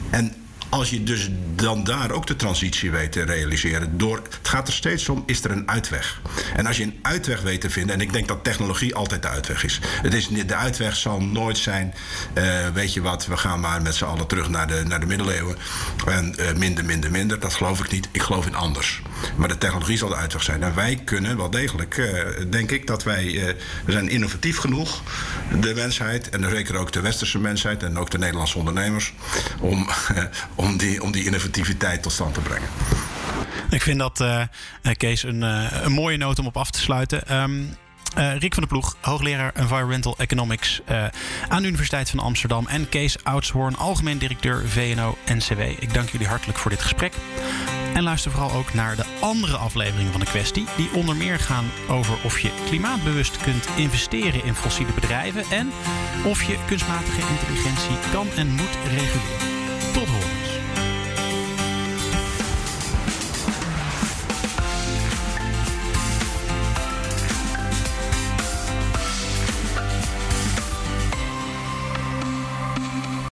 [0.10, 0.34] En
[0.76, 3.98] als je dus dan daar ook de transitie weet te realiseren.
[3.98, 6.22] Door, het gaat er steeds om, is er een uitweg?
[6.56, 9.28] En als je een uitweg weet te vinden, en ik denk dat technologie altijd de
[9.28, 9.80] uitweg is.
[10.02, 11.94] Het is de uitweg zal nooit zijn,
[12.38, 15.06] uh, weet je wat, we gaan maar met z'n allen terug naar de, naar de
[15.06, 15.58] middeleeuwen.
[16.08, 17.40] En uh, minder, minder, minder.
[17.40, 18.10] Dat geloof ik niet.
[18.12, 19.02] Ik geloof in anders.
[19.36, 20.64] Maar de technologie zal de uitweg zijn.
[20.64, 23.56] En wij kunnen wel degelijk, uh, denk ik, dat wij,
[23.86, 25.02] we zijn innovatief genoeg,
[25.62, 29.14] de mensheid, en zeker ook de westerse mensheid en ook de Nederlandse ondernemers,
[29.60, 29.88] om,
[30.78, 32.68] die, om die innovativiteit tot stand te brengen.
[33.70, 34.42] Ik vind dat, uh,
[34.98, 37.42] Kees, een, uh, een mooie noot om op af te sluiten.
[37.42, 37.76] Um,
[38.16, 40.82] Rick van der Ploeg, hoogleraar Environmental Economics
[41.48, 42.68] aan de Universiteit van Amsterdam.
[42.68, 45.60] En Kees Oudshoorn, algemeen directeur VNO-NCW.
[45.60, 47.14] Ik dank jullie hartelijk voor dit gesprek.
[47.94, 50.66] En luister vooral ook naar de andere afleveringen van de kwestie.
[50.78, 55.44] Die onder meer gaan over of je klimaatbewust kunt investeren in fossiele bedrijven.
[55.50, 55.72] En
[56.26, 59.55] of je kunstmatige intelligentie kan en moet reguleren.